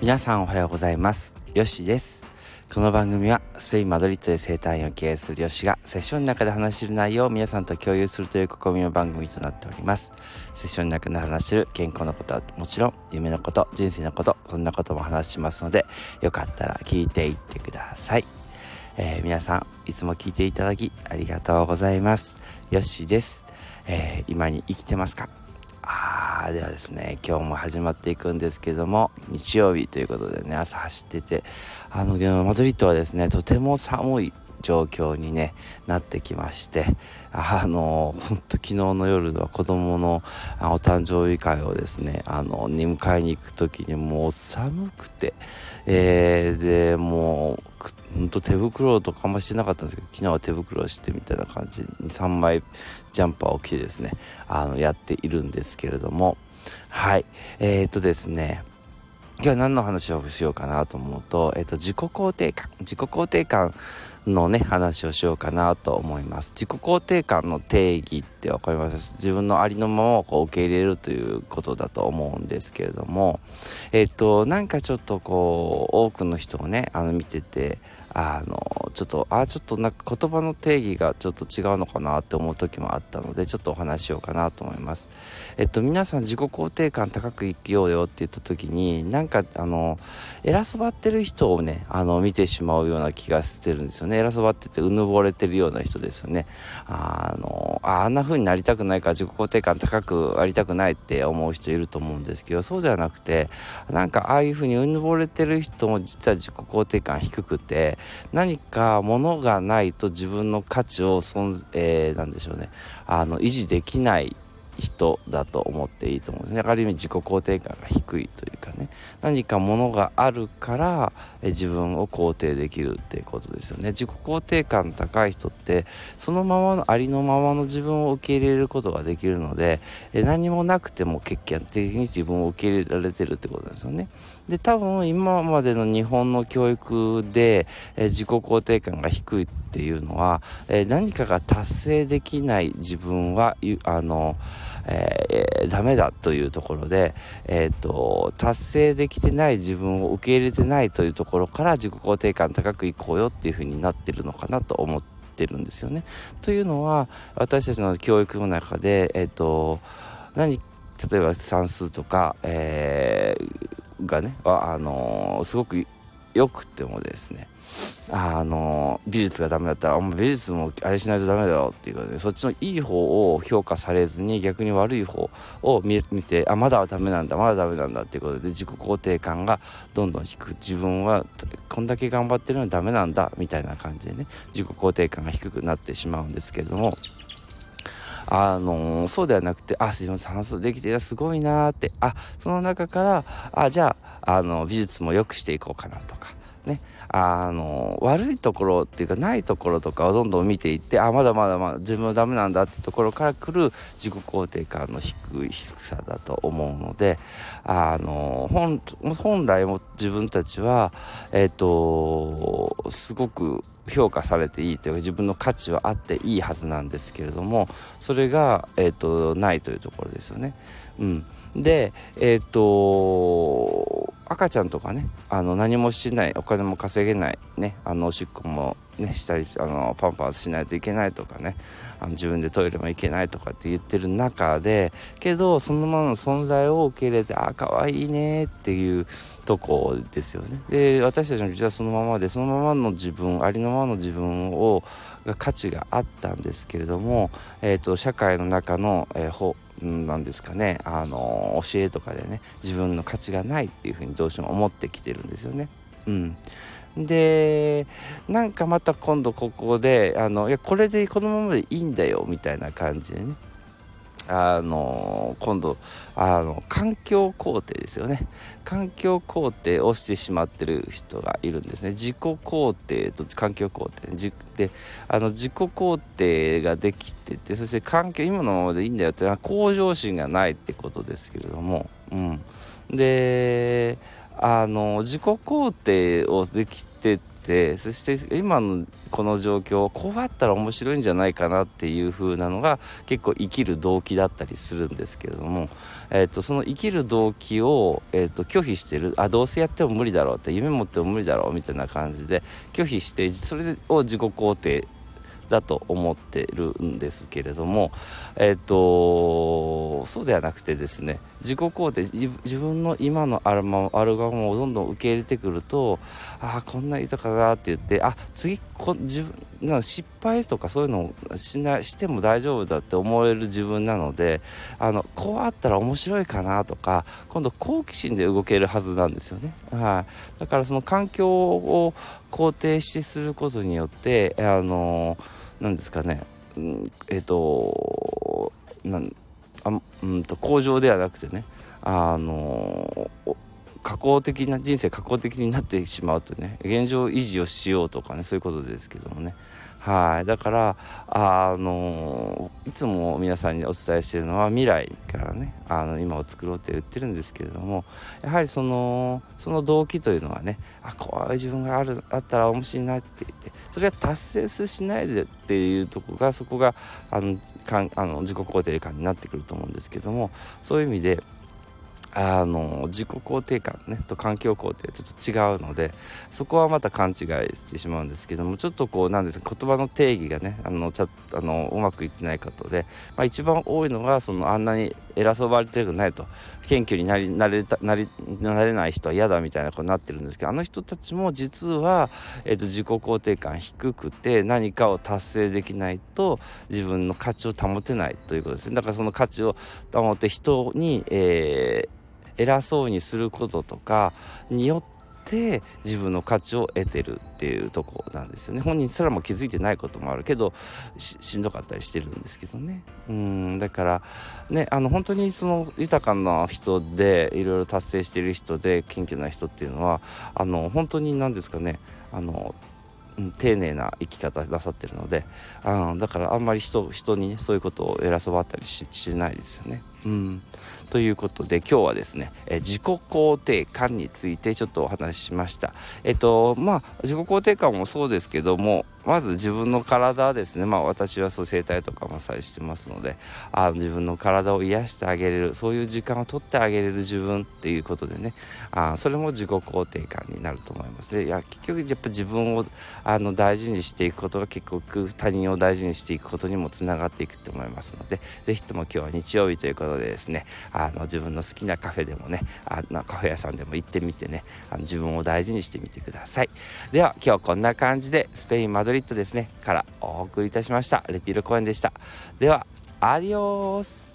[0.00, 1.30] 皆さんおはようございます。
[1.52, 2.24] よしです。
[2.72, 10.10] この番組はスペイン・マドリッドで生態院を経営するヨシがセッションの中で話している内容を皆さんと共有するという試みの番組となっております。
[10.54, 15.84] セッションの中で話している健康のことはもちろん夢のこと人生のことそんなことも話しますので
[16.22, 18.24] よかったら聞いていってください。
[18.96, 22.36] えー、皆さんいつも聞いていただきありがとうございます。
[22.70, 23.44] ヨッシーです、
[23.86, 25.28] えー、今に生きてますか？
[26.46, 31.44] あではですね今日も始まっていくんですけども日曜日ということでね朝走ってて
[31.90, 35.54] あのマドリッドはですねとても寒い状況にね
[35.86, 36.84] なってきまして
[37.32, 40.22] あのほんと昨日の夜は子供の
[40.60, 45.34] お誕生日会をですねあのに迎えに行く時にもう寒くて、
[45.86, 47.62] えー、でもう
[48.14, 52.62] ほんと手袋とかあんましてなかったんですけど昨日は手袋してみたいな感じに3枚
[53.12, 54.12] ジャンパーを着てですね
[54.48, 56.36] あのやっているんですけれども
[56.90, 57.24] はい
[57.58, 58.62] えー、っとですね
[59.42, 62.68] 今日は何の話をしようかなと思うと、えっ、と、自己肯定感。
[62.80, 63.72] 自己肯定感
[64.26, 66.52] のね、話をしようかなと思います。
[66.54, 69.14] 自己肯定感の定義ってわかります？
[69.14, 73.40] 自分のありのままをこう受け入れるということだと思うんですけれども、
[73.92, 77.78] えっ、と、なんかちょっとこう、多くの人をね、あの見てて、
[78.12, 85.10] あのちょっとあちょっとなんか言葉の定義がちょっと違うのかなって思う時もあったのでちょっとお話しようかなと思います。
[85.58, 89.96] えっと皆さん自己肯定感高く生きようよって言った時になんかあの
[90.42, 94.09] 偉そうばってる人をねあの見てしまうような気がしてるんですよね。
[94.16, 96.46] 偉そばっててうぬぼれてるような人ですよね。
[96.86, 103.48] あのああんな風になりたくないから自己肯定感高くありたくないって思う人いると思うんですけどそうではなくて
[103.90, 107.98] なんかああいう風にうぬぼれてる人も実は自己肯定感低くて
[108.32, 112.70] 何か物がないと自分の価値を存、えー、なんでしょうね。
[113.06, 114.36] あの維持できない
[114.80, 116.62] 人だと思っていいと思うんですね。
[116.66, 118.88] ある意味自己肯定感が低いというかね
[119.20, 123.90] 何かものがあるから自分を肯定できるっていうことですよね。
[123.90, 125.86] 自己肯定感高い人って
[126.18, 129.80] そのままのありのままの自分を受け入れることができるので
[130.14, 134.08] 何もなくても結果的に自分を受け入れられてるってことですよね。
[134.48, 137.66] で多分今までの日本の教育で
[137.96, 144.36] 自己肯定感が低いっていうのはえ何かが達成できない自分はあの
[144.86, 147.14] えー、ダメだというところで、
[147.44, 155.02] えーと、達成できてない自分を受け入れてないというところから自己肯定感高くいこうよっていうふうになってるのかなと思っ
[155.36, 156.02] てるんですよね。
[156.42, 159.80] というのは私たちの教育の中で、えーと、
[160.34, 160.60] 何
[161.10, 165.86] 例えば算数とか、えー、がねあの、すごく
[166.34, 167.48] よくてもですね
[168.10, 175.30] あの美術がダメだったら美術もあれしないとダメだよっていうかねそっちのいい方を評価されずに逆に悪い方
[175.62, 179.60] を見てあまだダメなんだまだダメなんだっていうことで自己肯定感が
[179.94, 180.50] どんどん低く。
[180.60, 181.24] 自分は
[181.68, 186.92] こんだけ頑張ってるのにダメなんだみたいな感じでね自己肯定感が低くなってしまうんですけれども
[188.30, 196.28] あのー、そうではなくて、あ、すいません、算数できてるすごいなーって、あ、その中から、あ、じゃあ、あの、美術も良くしていこうかなとか、
[197.12, 207.18] あの悪いところっていうかないところとかをどんどん見ていってあまだまだまだ自分はダメなんだってところから来る自己肯定感の低い低さだと思うので
[207.64, 208.80] あの本
[209.16, 210.90] 本来も自分たちは
[211.32, 217.68] えっ、ー、とすごく評価されていいというか自分の価値はあっていいはずなんですけれども
[218.00, 220.54] それが、えーと、ないというところですよね。
[220.98, 221.24] うん、
[221.56, 223.99] でえっ、ー、と
[224.30, 231.56] 赤ちゃんとかねあの何もしないお金も稼げないねあのおしっこもねしたりあのパンパンしないといけないとかね
[231.98, 239.04] あの自分でトイレも行けないとかって言ってる中でけどそのままの存在を受け入れてあ可愛いねっていう
[239.46, 240.60] とこですよね。
[240.68, 244.84] で私たちも実はそのままでそのままの自分ありのままの自分を
[245.26, 247.30] が価値があったんですけれども、
[247.62, 250.78] えーと、社会の中の、えー、なんですかね。
[250.84, 255.68] あの教えとかでね自分の価値がないっていうふうにどうしても思ってきてるんですよね。
[256.06, 256.36] うん、
[256.96, 257.86] で
[258.28, 263.34] なんかまた今度ここであのいやこれでこのままでいいんだよみたいな感じでね。
[264.32, 265.76] あの今度
[266.14, 268.28] あの環境肯定ですよね。
[268.64, 271.90] 環境肯定をしてしまってる人がいるんですね。
[271.90, 274.32] 自己肯定と環境肯定。
[274.56, 274.70] で
[275.08, 281.90] あの自己肯定ができててそして環境今のままでいいんだよって向上心がないってことですけれども。
[282.12, 282.40] うん。
[282.88, 283.98] で
[284.38, 287.18] あの自己肯定をできてて
[287.78, 295.68] そして今のこの状況こうあったら面白いんじゃないかなっていう風なのが結構生きる動機だったりするんですけれども、
[296.10, 302.42] えーと、その生きる動機を、えーと、拒否してるあどうせやっても無理だろうって夢持っても無理だろうみたいな感じで
[302.72, 304.88] 拒否してそれを自己肯定
[305.50, 307.90] だと思ってるんですけれども、
[308.36, 312.02] えっ、ー、と、そうではなくてですね、自己肯定、
[312.44, 315.98] 自分の今のアルバムをどんどん受け入れてくると、
[316.40, 324.40] ああ、こんな豊かだって言って、あ、次こ、自分、な失敗とかそういうのをしなしても大丈夫だって思える自分なので、
[324.78, 329.52] あの、こうあったら面白いかなとか、今度好奇心で動けるはずなんですよね。
[329.70, 330.04] は
[330.38, 330.40] い。
[330.40, 331.94] だからその環境を
[332.30, 335.18] 肯定してすることによって、あの
[335.60, 336.22] 何ですかね、
[336.56, 338.52] うん、えっ、ー、と
[338.84, 339.14] なん
[339.64, 341.44] あうんと工場ではなくてね
[341.82, 343.10] あの
[344.00, 349.34] 工的な人生加工的になってしまうとね現状維持をしようとかねそういうことですけどもね。
[349.80, 350.26] はい。
[350.26, 350.76] だから
[351.08, 357.84] あのいつも皆さんにお伝えしてるのは未来からねあの今を作ろうって言ってるんですけれども
[358.22, 366.74] やはりそのその動機というのはねあこういう自分があるあったら面白いなって言ってそれは達成しないでっていうとこがそこが
[367.10, 370.30] あのかんあの自己肯定感になってくると思うんですけども
[370.62, 371.22] そういう意味で
[372.12, 375.92] あの自己肯定感ねと環境肯定ちょっと違うので
[376.30, 382.86] そこはまた勘違いしてしまうんですけどもちょっとこうなんです言葉の定義がねあのちゃあのうまくいってないことで、
[383.16, 386.26] まあ、一番多いのがそのあんなに偉そうばれてるくないと
[386.66, 388.08] 謙虚になりなれたなり
[388.40, 392.08] なれない人は嫌だみたいなことになってるんですけどあの人たちも実は、
[392.44, 398.74] えーと、自己肯定感低くて何かを達成できないと自分の価値を保てないということですね。
[398.74, 399.56] だからその価値を
[399.92, 402.00] 保って人に、えー
[402.40, 404.12] 偉そうにすることとか
[404.50, 404.82] によっ
[405.24, 408.60] て自分の価値を得てるっていうとこなんですよね。
[408.60, 410.52] 本人すらも気づいてないこともあるけど
[410.96, 412.82] しんどかったりしてるんですけどね。
[413.08, 414.02] うんだから
[414.48, 420.00] ねあの本当にその豊かな人でいろいろ達成してる人で謙虚な人っていうのは
[420.34, 421.78] あの本当に何ですかね。
[422.12, 422.54] あの
[423.38, 425.24] 丁寧な生き方なさってるので
[425.62, 429.82] あのだからあんまり人人にねそういうことを偉そうばったりししないですよね。
[430.04, 430.42] うん、
[430.90, 435.72] ということで今日はですね、え自己肯定感についてちょっとお話ししました。
[436.04, 440.66] えっとまあ自己肯定感もそうですけどもまず自分の体ですね。
[440.66, 443.16] まあ私はそう整体とかマッサージしてますので
[443.50, 448.34] あの自分の体を癒してあげれるそういう時間を取ってあげれる自分っていうことでね
[448.70, 451.14] あそれも自己肯定感になると思います。
[451.14, 452.66] でいや結局やっぱ自分を
[453.02, 466.50] あの大事にしていくことが結局他人を大事にしていくことにもつながっていくと思いますので是非とも今日は日曜日ということことでですねあの自分の好きなカフェでもねあのカフェ屋さんでも行ってみてねあの自分を大事にしてみてください。
[466.92, 471.04] では今日こんな感じでスペインマドリッドですねからお送りいたしました。
[471.08, 471.92] レティール公園でした。
[472.38, 472.66] では
[473.00, 474.09] アディオース。